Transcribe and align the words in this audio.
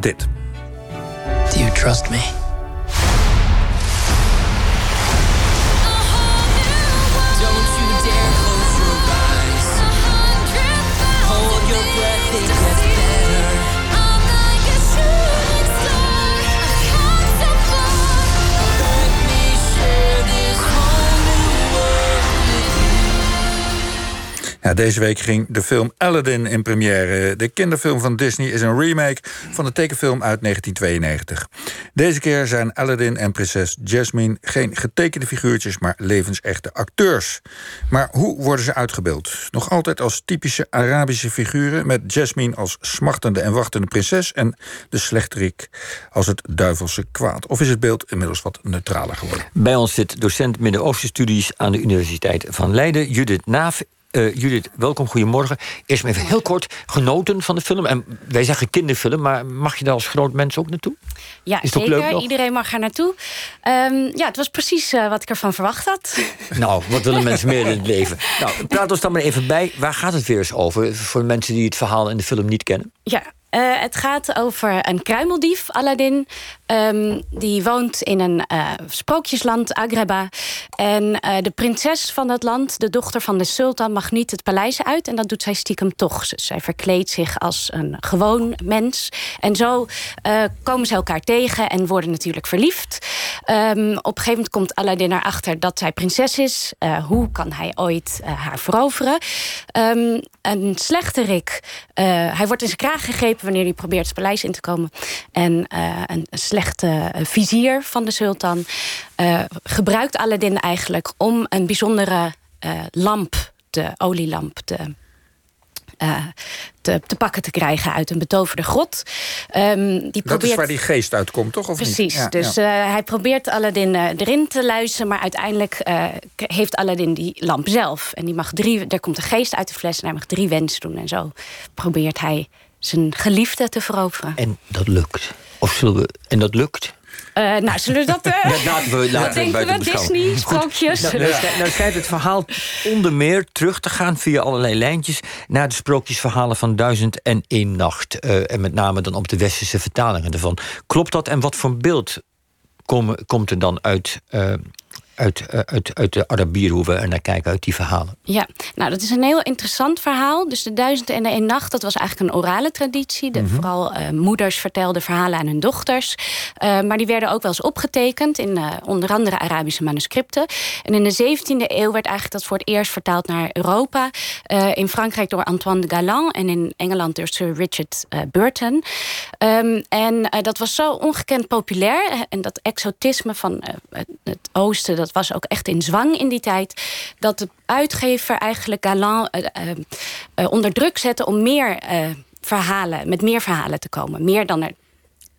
dit. 0.00 0.26
Do 1.52 1.58
you 1.60 1.70
trust 1.72 2.10
me? 2.10 2.43
Deze 24.74 25.00
week 25.00 25.18
ging 25.18 25.46
de 25.48 25.62
film 25.62 25.92
Aladdin 25.96 26.46
in 26.46 26.62
première. 26.62 27.36
De 27.36 27.48
kinderfilm 27.48 28.00
van 28.00 28.16
Disney 28.16 28.48
is 28.48 28.60
een 28.60 28.78
remake 28.78 29.20
van 29.52 29.64
de 29.64 29.72
tekenfilm 29.72 30.22
uit 30.22 30.40
1992. 30.42 31.48
Deze 31.92 32.20
keer 32.20 32.46
zijn 32.46 32.72
Aladdin 32.72 33.16
en 33.16 33.32
prinses 33.32 33.76
Jasmine 33.84 34.36
geen 34.40 34.76
getekende 34.76 35.26
figuurtjes, 35.26 35.78
maar 35.78 35.94
levensechte 35.96 36.72
acteurs. 36.72 37.40
Maar 37.90 38.08
hoe 38.12 38.42
worden 38.42 38.64
ze 38.64 38.74
uitgebeeld? 38.74 39.48
Nog 39.50 39.70
altijd 39.70 40.00
als 40.00 40.22
typische 40.24 40.66
Arabische 40.70 41.30
figuren, 41.30 41.86
met 41.86 42.12
Jasmine 42.12 42.56
als 42.56 42.76
smachtende 42.80 43.40
en 43.40 43.52
wachtende 43.52 43.86
prinses 43.86 44.32
en 44.32 44.56
de 44.88 44.98
slechterik 44.98 45.68
als 46.10 46.26
het 46.26 46.42
duivelse 46.50 47.04
kwaad. 47.12 47.46
Of 47.46 47.60
is 47.60 47.68
het 47.68 47.80
beeld 47.80 48.10
inmiddels 48.10 48.42
wat 48.42 48.58
neutraler 48.62 49.16
geworden? 49.16 49.46
Bij 49.52 49.76
ons 49.76 49.94
zit 49.94 50.20
docent 50.20 50.58
Midden-Oosten-studies 50.58 51.52
aan 51.56 51.72
de 51.72 51.80
Universiteit 51.80 52.46
van 52.48 52.74
Leiden, 52.74 53.10
Judith 53.10 53.46
Naaf. 53.46 53.82
Uh, 54.16 54.34
Judith, 54.34 54.68
welkom, 54.76 55.08
goedemorgen. 55.08 55.56
Eerst 55.86 56.02
maar 56.02 56.12
even 56.12 56.26
heel 56.26 56.42
kort 56.42 56.74
genoten 56.86 57.42
van 57.42 57.54
de 57.54 57.60
film. 57.60 57.86
En 57.86 58.04
wij 58.28 58.44
zeggen 58.44 58.70
kinderfilm, 58.70 59.20
maar 59.20 59.46
mag 59.46 59.76
je 59.76 59.84
daar 59.84 59.94
als 59.94 60.06
groot 60.06 60.32
mens 60.32 60.58
ook 60.58 60.70
naartoe? 60.70 60.94
Ja, 61.42 61.62
Is 61.62 61.70
zeker. 61.70 61.88
Leuk 61.88 62.20
Iedereen 62.20 62.52
mag 62.52 62.72
er 62.72 62.78
naartoe. 62.78 63.14
Um, 63.68 64.16
ja, 64.16 64.26
het 64.26 64.36
was 64.36 64.48
precies 64.48 64.92
uh, 64.92 65.08
wat 65.08 65.22
ik 65.22 65.28
ervan 65.28 65.54
verwacht 65.54 65.84
had. 65.84 66.18
Nou, 66.58 66.82
wat 66.88 67.02
willen 67.02 67.24
mensen 67.24 67.48
meer 67.48 67.60
in 67.66 67.78
het 67.78 67.86
leven? 67.86 68.18
Nou, 68.40 68.66
praat 68.66 68.90
ons 68.90 69.00
dan 69.00 69.12
maar 69.12 69.22
even 69.22 69.46
bij. 69.46 69.72
Waar 69.76 69.94
gaat 69.94 70.12
het 70.12 70.26
weer 70.26 70.38
eens 70.38 70.52
over? 70.52 70.94
Voor 70.94 71.20
de 71.20 71.26
mensen 71.26 71.54
die 71.54 71.64
het 71.64 71.76
verhaal 71.76 72.10
in 72.10 72.16
de 72.16 72.22
film 72.22 72.46
niet 72.46 72.62
kennen. 72.62 72.92
Ja, 73.02 73.22
uh, 73.54 73.80
het 73.80 73.96
gaat 73.96 74.36
over 74.36 74.88
een 74.88 75.02
kruimeldief, 75.02 75.70
Aladdin. 75.70 76.26
Um, 76.66 77.22
die 77.30 77.62
woont 77.62 78.02
in 78.02 78.20
een 78.20 78.44
uh, 78.52 78.70
sprookjesland, 78.88 79.74
Agreba. 79.74 80.28
En 80.76 81.02
uh, 81.04 81.36
de 81.40 81.50
prinses 81.50 82.10
van 82.10 82.28
dat 82.28 82.42
land, 82.42 82.80
de 82.80 82.90
dochter 82.90 83.20
van 83.20 83.38
de 83.38 83.44
sultan, 83.44 83.92
mag 83.92 84.10
niet 84.10 84.30
het 84.30 84.42
paleis 84.42 84.84
uit. 84.84 85.08
En 85.08 85.16
dat 85.16 85.28
doet 85.28 85.42
zij 85.42 85.52
stiekem 85.52 85.96
toch. 85.96 86.24
Zij 86.26 86.60
verkleedt 86.60 87.10
zich 87.10 87.38
als 87.38 87.70
een 87.72 87.96
gewoon 88.00 88.58
mens. 88.64 89.08
En 89.40 89.56
zo 89.56 89.86
komen 90.62 90.86
ze 90.86 90.94
elkaar 90.94 91.20
tegen 91.20 91.68
en 91.68 91.86
worden 91.86 92.10
natuurlijk 92.10 92.46
verliefd. 92.46 93.06
Um, 93.50 93.96
op 93.96 94.06
een 94.06 94.22
gegeven 94.22 94.30
moment 94.30 94.48
komt 94.48 94.74
Aladdin 94.74 95.12
erachter 95.12 95.60
dat 95.60 95.78
zij 95.78 95.92
prinses 95.92 96.38
is. 96.38 96.72
hoe 97.08 97.30
kan 97.30 97.52
hij 97.52 97.72
ooit 97.74 98.20
haar 98.24 98.58
veroveren? 98.58 99.18
Um, 99.78 100.20
een 100.42 100.72
slechterik, 100.78 101.62
hij 101.94 102.46
wordt 102.46 102.62
in 102.62 102.68
zijn 102.68 102.90
kraag 102.90 103.04
gegrepen 103.04 103.43
wanneer 103.44 103.64
hij 103.64 103.72
probeert 103.72 104.06
het 104.06 104.14
paleis 104.14 104.44
in 104.44 104.52
te 104.52 104.60
komen. 104.60 104.90
En 105.32 105.52
uh, 105.52 106.02
een 106.06 106.26
slechte 106.30 107.10
eh, 107.12 107.24
vizier 107.24 107.82
van 107.82 108.04
de 108.04 108.10
sultan 108.10 108.64
uh, 109.20 109.40
gebruikt 109.62 110.16
Aladdin 110.16 110.60
eigenlijk 110.60 111.12
om 111.16 111.46
een 111.48 111.66
bijzondere 111.66 112.32
lamp, 112.90 113.52
de 113.70 113.92
olielamp, 113.96 114.58
te, 114.64 114.76
te, 116.80 117.00
te, 117.06 117.16
pakken 117.16 117.42
te 117.42 117.50
krijgen 117.50 117.92
uit 117.92 118.10
een 118.10 118.18
betoverde 118.18 118.62
grot. 118.62 119.02
Um, 119.56 120.00
die 120.00 120.10
dat 120.10 120.22
probeert... 120.22 120.50
is 120.50 120.54
waar 120.54 120.66
die 120.66 120.78
geest 120.78 121.14
uitkomt, 121.14 121.52
toch? 121.52 121.68
Of 121.68 121.76
Precies. 121.76 122.14
Ja, 122.14 122.28
dus 122.28 122.54
ja. 122.54 122.90
hij 122.90 123.02
probeert 123.02 123.48
Aladdin 123.48 123.94
erin 123.94 124.48
te 124.48 124.64
luisteren, 124.64 125.08
maar 125.08 125.20
uiteindelijk 125.20 125.80
heeft 126.34 126.76
Aladdin 126.76 127.14
die 127.14 127.36
lamp 127.38 127.68
zelf. 127.68 128.12
En 128.12 128.24
die 128.24 128.34
mag 128.34 128.52
drie, 128.52 128.86
er 128.86 129.00
komt 129.00 129.16
een 129.16 129.22
geest 129.22 129.54
uit 129.54 129.68
de 129.68 129.74
fles 129.74 130.00
en 130.00 130.04
hij 130.04 130.14
mag 130.14 130.26
drie 130.26 130.48
wensen 130.48 130.80
doen. 130.80 130.96
En 130.96 131.08
zo 131.08 131.32
probeert 131.74 132.20
hij 132.20 132.48
zijn 132.86 133.14
geliefde 133.14 133.68
te 133.68 133.80
veroveren. 133.80 134.32
En 134.36 134.58
dat 134.66 134.88
lukt. 134.88 135.32
Of 135.58 135.72
zullen 135.72 135.94
we... 135.94 136.08
En 136.28 136.38
dat 136.38 136.54
lukt? 136.54 136.94
Uh, 137.34 137.56
nou, 137.56 137.78
zullen 137.78 138.00
we 138.00 138.06
dat... 138.06 138.26
Uh, 138.44 138.50
dat 138.50 138.64
laten 138.64 138.98
we, 139.00 139.10
laten 139.12 139.44
we 139.44 139.50
buiten 139.50 139.78
Disney, 139.80 140.38
sprookjes. 140.38 141.00
Nou, 141.00 141.18
nou, 141.18 141.32
nou 141.58 141.70
schijnt 141.70 141.94
het 141.94 142.06
verhaal 142.06 142.44
onder 142.84 143.12
meer 143.12 143.46
terug 143.52 143.80
te 143.80 143.88
gaan... 143.88 144.16
via 144.18 144.40
allerlei 144.40 144.74
lijntjes 144.74 145.20
naar 145.48 145.68
de 145.68 145.74
sprookjesverhalen 145.74 146.56
van 146.56 146.76
Duizend 146.76 147.22
en 147.22 147.44
één 147.48 147.76
Nacht. 147.76 148.24
Uh, 148.24 148.50
en 148.50 148.60
met 148.60 148.74
name 148.74 149.00
dan 149.00 149.14
op 149.14 149.28
de 149.28 149.36
westerse 149.36 149.78
vertalingen 149.78 150.30
ervan. 150.30 150.58
Klopt 150.86 151.12
dat 151.12 151.28
en 151.28 151.40
wat 151.40 151.56
voor 151.56 151.76
beeld 151.76 152.16
kom, 152.84 153.16
komt 153.26 153.50
er 153.50 153.58
dan 153.58 153.78
uit 153.82 154.20
uit, 155.14 155.46
eh, 155.46 155.60
uit, 155.60 155.94
uit 155.94 156.12
de 156.12 156.28
Arabieren, 156.28 156.76
hoe 156.76 156.84
we 156.84 156.94
er 156.94 157.08
naar 157.08 157.20
kijken, 157.20 157.50
uit 157.50 157.62
die 157.62 157.74
verhalen. 157.74 158.16
Ja, 158.22 158.46
nou 158.74 158.90
dat 158.90 159.02
is 159.02 159.10
een 159.10 159.22
heel 159.22 159.42
interessant 159.42 160.00
verhaal. 160.00 160.48
Dus 160.48 160.62
de 160.62 160.72
Duizend 160.72 161.10
en 161.10 161.22
de 161.22 161.30
Een 161.30 161.46
Nacht, 161.46 161.70
dat 161.70 161.82
was 161.82 161.94
eigenlijk 161.94 162.30
een 162.30 162.36
orale 162.36 162.70
traditie. 162.70 163.30
De, 163.30 163.42
mhm. 163.42 163.54
Vooral 163.54 163.92
uh, 163.92 164.10
moeders 164.10 164.56
vertelden 164.56 165.02
verhalen 165.02 165.38
aan 165.38 165.46
hun 165.46 165.60
dochters. 165.60 166.14
Uh, 166.62 166.80
maar 166.80 166.96
die 166.96 167.06
werden 167.06 167.30
ook 167.30 167.42
wel 167.42 167.50
eens 167.50 167.60
opgetekend 167.60 168.38
in 168.38 168.58
uh, 168.58 168.70
onder 168.84 169.12
andere 169.12 169.38
Arabische 169.38 169.82
manuscripten. 169.82 170.46
En 170.82 170.94
in 170.94 171.04
de 171.04 171.38
17e 171.38 171.56
eeuw 171.56 171.92
werd 171.92 172.06
eigenlijk 172.06 172.30
dat 172.30 172.44
voor 172.44 172.58
het 172.58 172.68
eerst 172.68 172.92
vertaald 172.92 173.26
naar 173.26 173.50
Europa. 173.52 174.10
in 174.74 174.88
Frankrijk 174.88 175.30
door 175.30 175.44
Antoine 175.44 175.86
de 175.86 175.96
Galland 175.96 176.34
en 176.34 176.48
in 176.48 176.74
Engeland 176.76 177.16
door 177.16 177.28
Sir 177.28 177.54
Richard 177.54 178.04
Burton. 178.30 178.84
Um, 179.38 179.84
en 179.88 180.28
dat 180.42 180.58
was 180.58 180.74
zo 180.74 180.92
ongekend 180.92 181.48
populair. 181.48 182.24
En 182.28 182.40
dat 182.40 182.60
exotisme 182.62 183.34
van 183.34 183.62
het 184.22 184.38
oosten 184.52 184.96
dat 185.04 185.12
was 185.12 185.34
ook 185.34 185.44
echt 185.44 185.68
in 185.68 185.82
zwang 185.82 186.18
in 186.18 186.28
die 186.28 186.40
tijd. 186.40 186.82
Dat 187.18 187.38
de 187.38 187.48
uitgever 187.66 188.36
eigenlijk 188.36 188.86
Galant 188.86 189.36
uh, 189.36 189.70
uh, 190.36 190.50
onder 190.52 190.72
druk 190.72 190.98
zette 190.98 191.26
om 191.26 191.42
meer 191.42 191.78
verhalen, 192.40 193.08
met 193.08 193.22
meer 193.22 193.40
verhalen 193.40 193.80
te 193.80 193.88
komen. 193.88 194.24
Meer 194.24 194.46
dan 194.46 194.62
er 194.62 194.72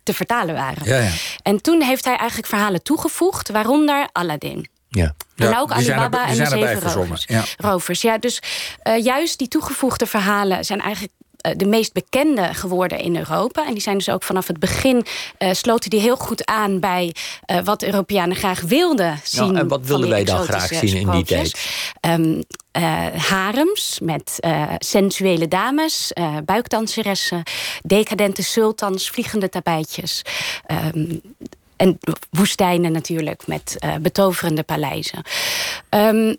te 0.02 0.14
vertalen 0.14 0.54
waren. 0.54 0.84
Ja, 0.84 0.98
ja. 0.98 1.10
En 1.42 1.62
toen 1.62 1.82
heeft 1.82 2.04
hij 2.04 2.16
eigenlijk 2.16 2.48
verhalen 2.48 2.82
toegevoegd, 2.82 3.48
waaronder 3.48 4.08
Aladdin. 4.12 4.68
Ja. 4.88 5.14
En 5.36 5.58
ook 5.58 5.72
Alibaba 5.72 6.26
en 6.26 6.36
de 6.36 6.46
zeven 6.46 6.92
rovers. 6.92 7.24
Ja. 7.26 7.44
rovers. 7.56 8.02
Ja, 8.02 8.18
dus 8.18 8.42
uh, 8.82 9.04
juist 9.04 9.38
die 9.38 9.48
toegevoegde 9.48 10.06
verhalen 10.06 10.64
zijn 10.64 10.80
eigenlijk 10.80 11.12
eh, 11.12 11.15
de 11.56 11.66
meest 11.66 11.92
bekende 11.92 12.54
geworden 12.54 12.98
in 12.98 13.16
Europa. 13.16 13.66
En 13.66 13.72
die 13.72 13.82
zijn 13.82 13.96
dus 13.96 14.08
ook 14.08 14.22
vanaf 14.22 14.46
het 14.46 14.58
begin 14.58 15.04
uh, 15.38 15.52
sloten 15.52 15.90
die 15.90 16.00
heel 16.00 16.16
goed 16.16 16.44
aan 16.46 16.80
bij 16.80 17.14
uh, 17.46 17.58
wat 17.64 17.82
Europeanen 17.82 18.36
graag 18.36 18.60
wilden 18.60 19.20
zien. 19.24 19.44
Nou, 19.46 19.56
en 19.56 19.68
wat 19.68 19.86
wilden 19.86 20.08
wij 20.08 20.24
dan 20.24 20.44
graag 20.44 20.66
zien 20.66 20.96
in 20.96 21.10
die 21.10 21.24
tijd? 21.24 21.68
Um, 22.00 22.42
uh, 22.78 23.06
harems 23.16 23.98
met 24.02 24.38
uh, 24.40 24.72
sensuele 24.78 25.48
dames, 25.48 26.10
uh, 26.14 26.36
buikdanseressen, 26.44 27.42
decadente 27.82 28.42
sultans, 28.42 29.10
vliegende 29.10 29.48
tapijtjes. 29.48 30.22
Um, 30.94 31.20
en 31.76 31.98
woestijnen 32.30 32.92
natuurlijk 32.92 33.46
met 33.46 33.78
betoverende 34.00 34.62
paleizen. 34.62 35.22
Um, 35.90 36.36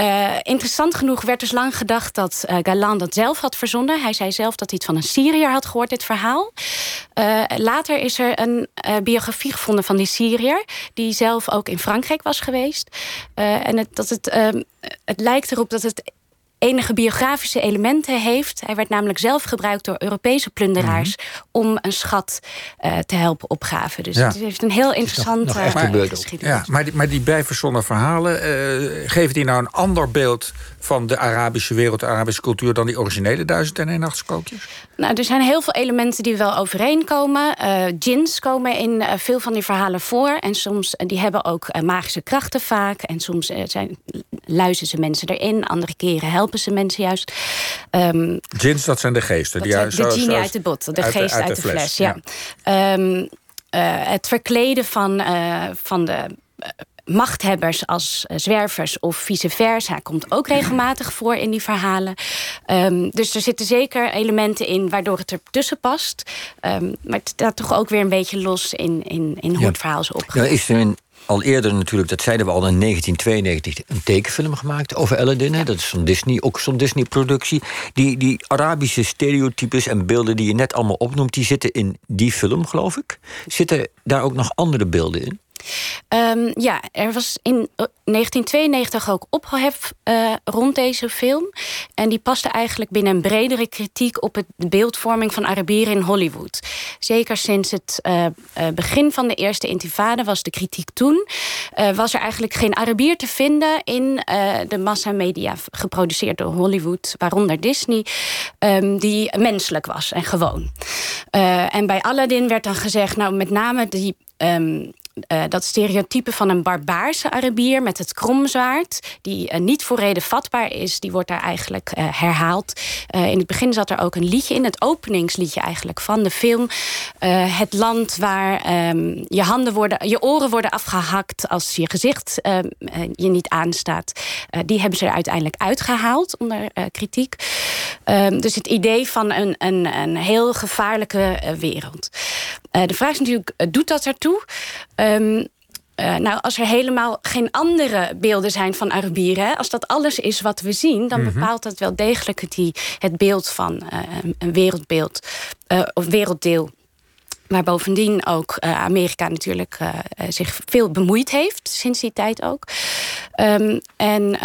uh, 0.00 0.36
interessant 0.42 0.94
genoeg 0.94 1.22
werd 1.22 1.40
dus 1.40 1.52
lang 1.52 1.76
gedacht 1.76 2.14
dat 2.14 2.44
uh, 2.50 2.56
Galan 2.62 2.98
dat 2.98 3.14
zelf 3.14 3.40
had 3.40 3.56
verzonnen. 3.56 4.00
Hij 4.00 4.12
zei 4.12 4.32
zelf 4.32 4.56
dat 4.56 4.70
hij 4.70 4.78
het 4.78 4.86
van 4.86 4.96
een 4.96 5.02
Syriër 5.02 5.50
had 5.50 5.66
gehoord, 5.66 5.90
dit 5.90 6.04
verhaal. 6.04 6.52
Uh, 7.14 7.44
later 7.56 7.98
is 7.98 8.18
er 8.18 8.40
een 8.40 8.68
biografie 9.02 9.52
gevonden 9.52 9.84
van 9.84 9.96
die 9.96 10.06
Syriër... 10.06 10.64
die 10.94 11.12
zelf 11.12 11.50
ook 11.50 11.68
in 11.68 11.78
Frankrijk 11.78 12.22
was 12.22 12.40
geweest. 12.40 12.96
en 13.34 13.86
dat 13.92 14.08
het, 14.08 14.28
ehm, 14.28 14.62
het 15.04 15.20
lijkt 15.20 15.52
erop 15.52 15.70
dat 15.70 15.82
het 15.82 16.12
enige 16.60 16.94
biografische 16.94 17.60
elementen 17.60 18.20
heeft. 18.20 18.62
Hij 18.66 18.74
werd 18.74 18.88
namelijk 18.88 19.18
zelf 19.18 19.42
gebruikt 19.42 19.84
door 19.84 19.94
Europese 19.98 20.50
plunderaars... 20.50 21.16
Mhm. 21.16 21.26
om 21.50 21.78
een 21.80 21.92
schat 21.92 22.40
uh, 22.84 22.98
te 22.98 23.16
helpen 23.16 23.50
opgraven. 23.50 24.02
Dus 24.02 24.16
het 24.16 24.36
heeft 24.36 24.62
een 24.62 24.70
heel 24.70 24.94
interessante 24.94 25.58
uh, 25.58 25.64
geschiedenis. 26.08 26.40
Ja, 26.40 26.64
maar, 26.66 26.84
die, 26.84 26.94
maar 26.94 27.08
die 27.08 27.20
bijverzonnen 27.20 27.84
verhalen... 27.84 28.32
Uh, 28.32 29.10
geven 29.10 29.34
die 29.34 29.44
nou 29.44 29.58
een 29.58 29.70
ander 29.70 30.10
beeld 30.10 30.52
van 30.78 31.06
de 31.06 31.18
Arabische 31.18 31.74
wereld... 31.74 32.00
de 32.00 32.06
Arabische 32.06 32.40
cultuur 32.40 32.74
dan 32.74 32.86
die 32.86 33.00
originele 33.00 33.44
Duizend 33.44 33.78
en 33.78 33.88
een? 33.88 34.08
Nou, 34.96 35.14
er 35.14 35.24
zijn 35.24 35.40
heel 35.42 35.62
veel 35.62 35.72
elementen 35.72 36.22
die 36.22 36.36
wel 36.36 36.56
overeenkomen. 36.56 37.56
Uh, 37.62 37.84
djinns 37.98 38.38
komen 38.38 38.76
in 38.76 39.04
veel 39.16 39.40
van 39.40 39.52
die 39.52 39.64
verhalen 39.64 40.00
voor. 40.00 40.28
En 40.28 40.54
soms 40.54 40.94
die 40.96 41.20
hebben 41.20 41.44
ook 41.44 41.82
magische 41.82 42.20
krachten 42.20 42.60
vaak. 42.60 43.02
En 43.02 43.20
soms 43.20 43.46
zijn, 43.64 43.98
luizen 44.50 44.86
ze 44.86 44.96
mensen 44.96 45.28
erin. 45.28 45.64
Andere 45.64 45.94
keren 45.96 46.30
helpen 46.30 46.58
ze 46.58 46.70
mensen 46.70 47.04
juist. 47.04 47.32
Um, 47.90 48.40
Djinns, 48.56 48.84
dat 48.84 49.00
zijn 49.00 49.12
de 49.12 49.20
geesten. 49.20 49.62
die 49.62 49.72
de 49.72 49.90
genie 49.90 50.36
uit 50.36 50.52
de 50.52 50.60
bot, 50.60 50.94
de 50.94 51.02
geest 51.02 51.34
uit, 51.34 51.56
de, 51.56 51.62
fles. 51.62 51.96
ja. 51.96 52.16
ja. 52.64 52.92
Um, 52.92 53.28
uh, 53.70 53.80
het 54.08 54.28
verkleden 54.28 54.84
van, 54.84 55.20
uh, 55.20 55.64
van 55.82 56.04
de 56.04 56.26
machthebbers 57.04 57.86
als 57.86 58.24
zwervers 58.36 58.98
of 58.98 59.16
vice 59.16 59.50
versa 59.50 59.98
komt 60.02 60.30
ook 60.30 60.48
regelmatig 60.48 61.12
voor 61.12 61.34
in 61.34 61.50
die 61.50 61.62
verhalen. 61.62 62.14
Ehm, 62.66 63.08
dus 63.10 63.34
er 63.34 63.40
zitten 63.40 63.66
zeker 63.66 64.10
elementen 64.10 64.66
in 64.66 64.88
waardoor 64.88 65.18
het 65.18 65.30
er 65.30 65.40
tussen 65.50 65.78
past. 65.80 66.22
Um, 66.62 66.94
maar 67.02 67.18
het 67.18 67.28
staat 67.28 67.56
toch 67.56 67.74
ook 67.74 67.88
weer 67.88 68.00
een 68.00 68.08
beetje 68.08 68.40
los 68.40 68.74
in, 68.74 69.02
in, 69.02 69.36
in 69.40 69.54
hoe 69.54 69.66
het 69.66 69.78
verhaal 69.78 70.00
is. 70.00 70.10
Ja, 70.32 70.44
is 70.44 70.68
er 70.68 70.76
een 70.76 70.96
al 71.26 71.42
eerder 71.42 71.74
natuurlijk, 71.74 72.08
dat 72.08 72.22
zeiden 72.22 72.46
we 72.46 72.52
al 72.52 72.66
in 72.66 72.80
1992, 72.80 73.78
een 73.86 74.02
tekenfilm 74.02 74.54
gemaakt 74.54 74.94
over 74.94 75.18
Aladdin. 75.18 75.64
Dat 75.64 75.76
is 75.76 75.88
zo'n 75.88 76.04
Disney, 76.04 76.40
ook 76.40 76.60
zo'n 76.60 76.76
Disney-productie. 76.76 77.62
Die, 77.92 78.16
die 78.16 78.44
Arabische 78.46 79.02
stereotypes 79.02 79.86
en 79.86 80.06
beelden 80.06 80.36
die 80.36 80.46
je 80.46 80.54
net 80.54 80.72
allemaal 80.72 80.94
opnoemt, 80.94 81.34
die 81.34 81.44
zitten 81.44 81.70
in 81.70 81.98
die 82.06 82.32
film, 82.32 82.66
geloof 82.66 82.96
ik. 82.96 83.18
Zitten 83.46 83.88
daar 84.04 84.22
ook 84.22 84.34
nog 84.34 84.50
andere 84.54 84.86
beelden 84.86 85.24
in? 85.24 85.40
Um, 86.14 86.50
ja, 86.54 86.82
er 86.92 87.12
was 87.12 87.38
in 87.42 87.68
1992 87.76 89.10
ook 89.10 89.26
ophef 89.30 89.92
uh, 90.04 90.32
rond 90.44 90.74
deze 90.74 91.08
film. 91.08 91.50
En 91.94 92.08
die 92.08 92.18
paste 92.18 92.48
eigenlijk 92.48 92.90
binnen 92.90 93.14
een 93.14 93.22
bredere 93.22 93.68
kritiek 93.68 94.22
op 94.22 94.34
het 94.34 94.46
beeldvorming 94.56 95.34
van 95.34 95.46
Arabieren 95.46 95.92
in 95.92 96.00
Hollywood. 96.00 96.60
Zeker 96.98 97.36
sinds 97.36 97.70
het 97.70 98.00
uh, 98.02 98.26
begin 98.74 99.12
van 99.12 99.28
de 99.28 99.34
eerste 99.34 99.66
intifada 99.66 100.24
was 100.24 100.42
de 100.42 100.50
kritiek 100.50 100.90
toen. 100.90 101.26
was 101.94 102.14
er 102.14 102.20
eigenlijk 102.20 102.54
geen 102.54 102.76
Arabier 102.76 103.16
te 103.16 103.26
vinden 103.26 103.80
in 103.84 104.22
de 104.68 104.78
massamedia 104.78 105.54
geproduceerd 105.70 106.38
door 106.38 106.52
Hollywood, 106.52 107.14
waaronder 107.18 107.60
Disney, 107.60 108.06
um, 108.58 108.98
die 108.98 109.38
menselijk 109.38 109.86
was 109.86 110.12
en 110.12 110.24
gewoon. 110.24 110.70
en 111.70 111.86
bij 111.86 112.00
Aladdin 112.00 112.48
werd 112.48 112.64
dan 112.64 112.74
gezegd, 112.74 113.16
nou 113.16 113.34
met 113.34 113.50
name 113.50 113.88
die. 113.88 114.16
Um, 114.36 114.92
uh, 115.14 115.42
dat 115.48 115.64
stereotype 115.64 116.32
van 116.32 116.48
een 116.48 116.62
barbaarse 116.62 117.30
Arabier 117.30 117.82
met 117.82 117.98
het 117.98 118.12
kromzwaard, 118.12 119.18
die 119.22 119.52
uh, 119.52 119.58
niet 119.58 119.84
voor 119.84 119.98
reden 119.98 120.22
vatbaar 120.22 120.72
is, 120.72 121.00
die 121.00 121.12
wordt 121.12 121.28
daar 121.28 121.42
eigenlijk 121.42 121.90
uh, 121.98 122.20
herhaald. 122.20 122.80
in 123.10 123.38
het 123.38 123.46
begin 123.46 123.72
zat 123.72 123.90
er 123.90 124.00
ook 124.00 124.14
een 124.14 124.28
liedje 124.28 124.54
in, 124.54 124.64
het 124.64 124.82
openingsliedje 124.82 125.60
eigenlijk 125.60 126.00
van 126.00 126.22
de 126.22 126.30
film. 126.30 126.68
het 127.58 127.72
land 127.72 128.16
waar 128.16 128.88
um, 128.88 129.24
je 129.28 129.42
handen 129.42 129.72
worden, 129.72 130.08
je 130.08 130.22
oren 130.22 130.50
worden 130.50 130.70
afgehakt 130.70 131.48
als 131.48 131.76
je 131.76 131.90
gezicht 131.90 132.40
ehm, 132.40 132.68
je 133.12 133.28
niet 133.28 133.48
aanstaat. 133.48 134.12
die 134.66 134.80
hebben 134.80 134.98
ze 134.98 135.06
er 135.06 135.12
uiteindelijk 135.12 135.54
uitgehaald 135.56 136.38
onder 136.38 136.68
kritiek. 136.92 137.34
Um, 138.04 138.40
dus 138.40 138.54
het 138.54 138.66
idee 138.66 139.08
van 139.08 139.32
een, 139.32 139.54
een, 139.58 139.96
een 139.96 140.16
heel 140.16 140.52
gevaarlijke 140.52 141.54
wereld. 141.58 142.08
De 142.70 142.94
vraag 142.94 143.10
is 143.10 143.18
natuurlijk, 143.18 143.52
doet 143.70 143.88
dat 143.88 144.06
ertoe? 144.06 144.44
Um, 144.94 145.48
uh, 146.00 146.16
nou, 146.16 146.38
als 146.40 146.58
er 146.58 146.66
helemaal 146.66 147.18
geen 147.22 147.50
andere 147.50 148.12
beelden 148.16 148.50
zijn 148.50 148.74
van 148.74 148.92
Arabieren, 148.92 149.56
als 149.56 149.70
dat 149.70 149.86
alles 149.86 150.18
is 150.18 150.40
wat 150.40 150.60
we 150.60 150.72
zien, 150.72 151.08
dan 151.08 151.22
mhm. 151.22 151.32
bepaalt 151.32 151.62
dat 151.62 151.78
wel 151.78 151.96
degelijk 151.96 152.40
het, 152.40 152.52
die, 152.52 152.74
het 152.98 153.16
beeld 153.16 153.48
van 153.48 153.82
uh, 153.92 153.98
een 154.38 154.52
wereldbeeld 154.52 155.26
uh, 155.68 155.82
of 155.94 156.06
werelddeel. 156.06 156.70
Waar 157.46 157.62
bovendien 157.62 158.26
ook 158.26 158.58
Amerika 158.58 159.28
natuurlijk 159.28 159.78
zich 160.28 160.60
veel 160.66 160.90
bemoeid 160.90 161.30
heeft, 161.30 161.68
sinds 161.68 162.00
die 162.00 162.12
tijd 162.12 162.42
ook. 162.42 162.64
Um, 163.40 163.80
en 163.96 164.40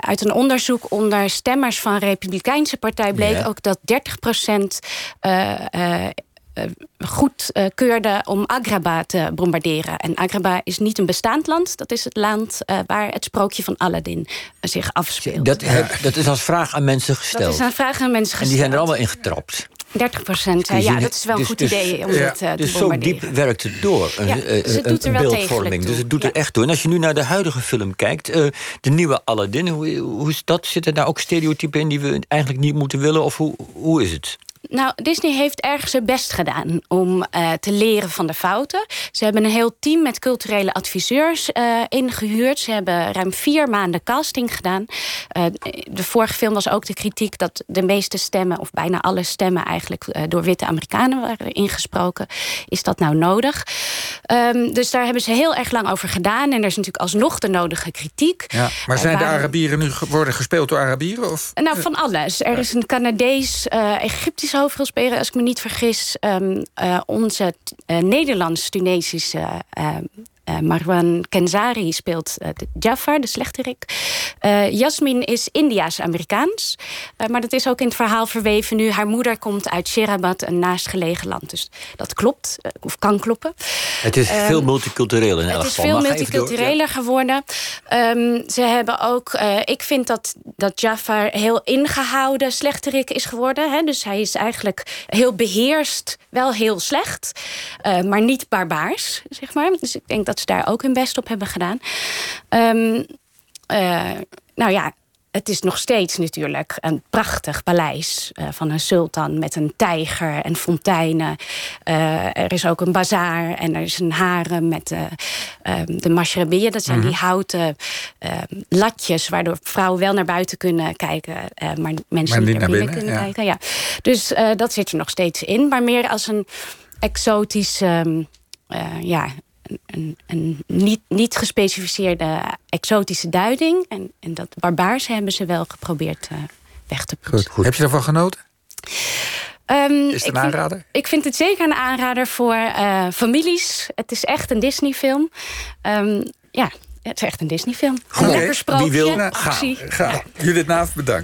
uit 0.00 0.24
een 0.24 0.32
onderzoek 0.32 0.90
onder 0.90 1.30
stemmers 1.30 1.80
van 1.80 1.98
de 1.98 2.06
Republikeinse 2.06 2.76
Partij 2.76 3.12
bleek 3.12 3.30
yeah. 3.30 3.48
ook 3.48 3.62
dat 3.62 3.78
30 3.82 4.18
procent 4.18 4.78
uh, 5.22 5.54
goed 6.98 7.50
uh, 7.52 7.66
keurde 7.74 8.22
om 8.24 8.44
Agraba 8.46 9.04
te 9.04 9.30
bombarderen. 9.34 9.96
En 9.96 10.14
Agraba 10.14 10.60
is 10.64 10.78
niet 10.78 10.98
een 10.98 11.06
bestaand 11.06 11.46
land. 11.46 11.76
Dat 11.76 11.92
is 11.92 12.04
het 12.04 12.16
land 12.16 12.58
uh, 12.66 12.78
waar 12.86 13.08
het 13.08 13.24
sprookje 13.24 13.62
van 13.62 13.76
Aladdin 13.76 14.26
zich 14.60 14.92
afspeelt. 14.92 15.44
Dat, 15.44 15.64
dat, 16.02 16.16
is 16.16 16.28
als 16.28 16.42
vraag 16.42 16.74
aan 16.74 16.84
mensen 16.84 17.16
gesteld. 17.16 17.44
Dat 17.44 17.52
is 17.52 17.58
een 17.58 17.72
vraag 17.72 18.00
aan 18.00 18.10
mensen 18.10 18.38
gesteld. 18.38 18.40
En 18.40 18.48
die 18.48 18.58
zijn 18.58 18.72
er 18.72 18.78
allemaal 18.78 18.96
in 18.96 19.08
getrapt. 19.08 19.68
30 19.92 20.22
procent, 20.22 20.68
ja, 20.68 21.00
dat 21.00 21.14
is 21.14 21.24
wel 21.24 21.34
een 21.34 21.40
dus, 21.40 21.48
goed 21.48 21.58
dus, 21.58 21.72
idee 21.72 22.04
om 22.04 22.12
ja. 22.12 22.18
het 22.18 22.42
uh, 22.42 22.52
dus 22.56 22.72
te 22.72 22.78
bombarderen. 22.78 23.20
zo 23.20 23.26
diep 23.26 23.34
werkt 23.34 23.62
het 23.62 23.82
door, 23.82 24.14
een, 24.16 24.26
ja, 24.26 24.34
dus 24.34 24.74
het 24.74 24.84
doet 24.84 25.04
er 25.04 25.12
wel 25.12 25.30
beeldvorming. 25.30 25.84
Dus 25.84 25.96
het 25.96 26.10
doet 26.10 26.24
er 26.24 26.32
echt 26.32 26.54
door. 26.54 26.62
En 26.62 26.70
als 26.70 26.82
je 26.82 26.88
nu 26.88 26.98
naar 26.98 27.14
de 27.14 27.22
huidige 27.22 27.60
film 27.60 27.96
kijkt, 27.96 28.36
uh, 28.36 28.46
de 28.80 28.90
nieuwe 28.90 29.20
Aladdin... 29.24 29.68
Hoe, 29.68 29.98
hoe 29.98 30.30
is 30.30 30.42
dat? 30.44 30.66
Zitten 30.66 30.94
daar 30.94 31.06
ook 31.06 31.20
stereotypen 31.20 31.80
in 31.80 31.88
die 31.88 32.00
we 32.00 32.20
eigenlijk 32.28 32.62
niet 32.62 32.74
moeten 32.74 32.98
willen? 32.98 33.24
Of 33.24 33.36
hoe, 33.36 33.54
hoe 33.72 34.02
is 34.02 34.12
het? 34.12 34.38
Nou, 34.68 34.92
Disney 34.94 35.32
heeft 35.32 35.60
erg 35.60 35.88
zijn 35.88 36.04
best 36.04 36.32
gedaan 36.32 36.80
om 36.88 37.24
uh, 37.36 37.52
te 37.52 37.72
leren 37.72 38.10
van 38.10 38.26
de 38.26 38.34
fouten. 38.34 38.86
Ze 39.12 39.24
hebben 39.24 39.44
een 39.44 39.50
heel 39.50 39.76
team 39.78 40.02
met 40.02 40.18
culturele 40.18 40.72
adviseurs 40.72 41.50
uh, 41.52 41.80
ingehuurd. 41.88 42.58
Ze 42.58 42.72
hebben 42.72 43.12
ruim 43.12 43.32
vier 43.32 43.68
maanden 43.68 44.02
casting 44.02 44.54
gedaan. 44.54 44.84
Uh, 45.36 45.44
de 45.90 46.04
vorige 46.04 46.34
film 46.34 46.54
was 46.54 46.68
ook 46.68 46.86
de 46.86 46.94
kritiek 46.94 47.38
dat 47.38 47.62
de 47.66 47.82
meeste 47.82 48.18
stemmen, 48.18 48.58
of 48.58 48.70
bijna 48.70 49.00
alle 49.00 49.22
stemmen, 49.22 49.64
eigenlijk 49.64 50.06
door 50.28 50.42
witte 50.42 50.66
Amerikanen 50.66 51.20
waren 51.20 51.52
ingesproken. 51.52 52.26
Is 52.68 52.82
dat 52.82 52.98
nou 52.98 53.14
nodig? 53.14 53.66
Um, 54.32 54.74
dus 54.74 54.90
daar 54.90 55.04
hebben 55.04 55.22
ze 55.22 55.30
heel 55.30 55.54
erg 55.54 55.70
lang 55.70 55.90
over 55.90 56.08
gedaan. 56.08 56.52
En 56.52 56.58
er 56.58 56.66
is 56.66 56.76
natuurlijk 56.76 56.96
alsnog 56.96 57.38
de 57.38 57.48
nodige 57.48 57.90
kritiek. 57.90 58.44
Ja, 58.48 58.68
maar 58.86 58.98
zijn 58.98 59.18
de 59.18 59.24
Arabieren 59.24 59.78
nu 59.78 59.90
worden 60.08 60.34
gespeeld 60.34 60.68
door 60.68 60.78
Arabieren? 60.78 61.30
Of? 61.30 61.50
Nou, 61.54 61.80
van 61.80 61.94
alles. 61.94 62.42
Er 62.42 62.58
is 62.58 62.74
een 62.74 62.86
Canadees, 62.86 63.68
Egyptisch 63.98 64.54
hoofdrolspeler, 64.62 65.18
als 65.18 65.28
ik 65.28 65.34
me 65.34 65.42
niet 65.42 65.60
vergis, 65.60 66.16
um, 66.20 66.62
uh, 66.82 67.00
onze 67.06 67.54
uh, 67.86 67.98
Nederlands-Tunesische 67.98 69.62
uh, 69.78 70.58
Marwan 70.60 71.24
Kenzari 71.28 71.92
speelt 71.92 72.36
uh, 72.38 72.48
de 72.54 73.18
de 73.20 73.26
slechterik. 73.26 73.84
Uh, 74.42 74.70
Jasmin 74.70 75.22
is 75.22 75.48
Indiaas-Amerikaans. 75.52 76.76
maar 77.30 77.40
dat 77.40 77.52
is 77.52 77.68
ook 77.68 77.80
in 77.80 77.86
het 77.86 77.94
verhaal 77.96 78.26
verweven 78.26 78.76
nu. 78.76 78.90
Haar 78.90 79.06
moeder 79.06 79.38
komt 79.38 79.70
uit 79.70 79.88
Sherabat, 79.88 80.42
een 80.42 80.58
naastgelegen 80.58 81.28
land. 81.28 81.50
Dus 81.50 81.70
dat 81.96 82.14
klopt, 82.14 82.58
of 82.80 82.98
kan 82.98 83.18
kloppen. 83.18 83.54
Het 84.02 84.16
is 84.16 84.28
veel 84.28 84.58
ehm, 84.58 84.64
multicultureel 84.64 85.40
in 85.40 85.48
elk. 85.48 85.62
Het 85.62 85.70
is 85.70 85.74
veel 85.74 86.00
multicultureler 86.00 86.88
geworden. 86.88 87.44
Um, 87.92 88.42
ze 88.50 88.60
hebben 88.60 89.00
ook... 89.00 89.32
ik 89.64 89.82
vind 89.82 90.06
dat, 90.06 90.34
dat 90.56 90.80
Jafar 90.80 91.28
heel 91.30 91.60
ingehouden 91.64 92.52
slechterik 92.52 93.10
is 93.10 93.24
geworden. 93.24 93.72
Hè? 93.72 93.82
Dus 93.82 94.04
hij 94.04 94.20
is 94.20 94.34
eigenlijk 94.34 95.04
heel 95.06 95.34
beheerst, 95.34 96.18
wel 96.28 96.52
heel 96.52 96.80
slecht. 96.80 97.40
maar 97.82 98.20
niet 98.20 98.48
barbaars, 98.48 99.22
zeg 99.28 99.54
maar. 99.54 99.70
Dus 99.80 99.96
ik 99.96 100.02
denk 100.06 100.26
dat 100.26 100.32
dat 100.32 100.40
ze 100.40 100.46
daar 100.46 100.68
ook 100.68 100.82
hun 100.82 100.92
best 100.92 101.18
op 101.18 101.28
hebben 101.28 101.48
gedaan. 101.48 101.78
Um, 102.48 103.06
uh, 103.72 104.10
nou 104.54 104.70
ja, 104.70 104.92
het 105.32 105.48
is 105.48 105.60
nog 105.60 105.78
steeds 105.78 106.16
natuurlijk 106.16 106.76
een 106.80 107.02
prachtig 107.10 107.62
paleis 107.62 108.32
uh, 108.34 108.48
van 108.50 108.70
een 108.70 108.80
sultan 108.80 109.38
met 109.38 109.56
een 109.56 109.72
tijger 109.76 110.42
en 110.42 110.56
fonteinen. 110.56 111.36
Uh, 111.88 112.36
er 112.36 112.52
is 112.52 112.66
ook 112.66 112.80
een 112.80 112.92
bazaar 112.92 113.54
en 113.54 113.74
er 113.74 113.82
is 113.82 113.98
een 113.98 114.12
harem 114.12 114.68
met 114.68 114.88
de, 114.88 115.06
uh, 115.64 115.80
de 115.86 116.10
mashrabiyya. 116.10 116.70
Dat 116.70 116.84
zijn 116.84 116.96
mm 116.96 117.02
-hmm. 117.02 117.12
die 117.12 117.20
houten 117.20 117.76
latjes 118.68 119.28
waardoor 119.28 119.58
vrouwen 119.62 120.00
wel 120.00 120.12
naar 120.12 120.24
buiten 120.24 120.58
kunnen 120.58 120.96
kijken, 120.96 121.34
maar 121.58 121.92
mensen 122.08 122.36
maar 122.36 122.46
niet, 122.48 122.58
naar 122.58 122.70
binnen, 122.70 122.94
kunnen 122.94 123.14
ja. 123.14 123.20
kijken. 123.20 123.44
Ja. 123.44 123.58
Dus 124.02 124.32
dat 124.56 124.72
zit 124.72 124.90
er 124.90 124.96
nog 124.96 125.10
steeds 125.10 125.42
in, 125.42 125.68
maar 125.68 125.82
meer 125.82 126.08
als 126.08 126.26
een 126.26 126.46
exotisch. 126.98 127.80
Um, 127.80 128.28
ja, 129.00 129.28
een, 129.86 130.16
een 130.26 130.64
niet, 130.66 131.00
niet 131.08 131.36
gespecificeerde 131.36 132.40
exotische 132.68 133.28
duiding. 133.28 133.86
En, 133.88 134.12
en 134.20 134.34
dat 134.34 134.48
barbaarse 134.58 135.12
hebben 135.12 135.32
ze 135.32 135.46
wel 135.46 135.64
geprobeerd 135.68 136.28
uh, 136.32 136.38
weg 136.88 137.04
te 137.04 137.16
poetsen. 137.16 137.64
Heb 137.64 137.74
je 137.74 137.82
ervan 137.82 138.02
genoten? 138.02 138.40
Um, 139.66 140.08
is 140.08 140.24
het 140.24 140.34
een 140.34 140.42
aanrader? 140.42 140.76
Vind, 140.78 140.96
ik 140.96 141.06
vind 141.06 141.24
het 141.24 141.36
zeker 141.36 141.64
een 141.64 141.74
aanrader 141.74 142.26
voor 142.26 142.54
uh, 142.54 143.06
families. 143.12 143.88
Het 143.94 144.12
is 144.12 144.24
echt 144.24 144.50
een 144.50 144.60
Disney-film. 144.60 145.30
Um, 145.82 146.30
ja, 146.50 146.70
het 147.02 147.16
is 147.16 147.28
echt 147.28 147.40
een 147.40 147.46
Disney-film. 147.46 147.98
Oké, 148.20 148.24
okay. 148.64 148.78
wie 148.78 148.90
wil, 148.90 149.16
ga, 149.30 149.30
ga. 149.88 150.22
Judith 150.38 150.66
Naaf, 150.66 150.94
bedankt. 150.94 151.20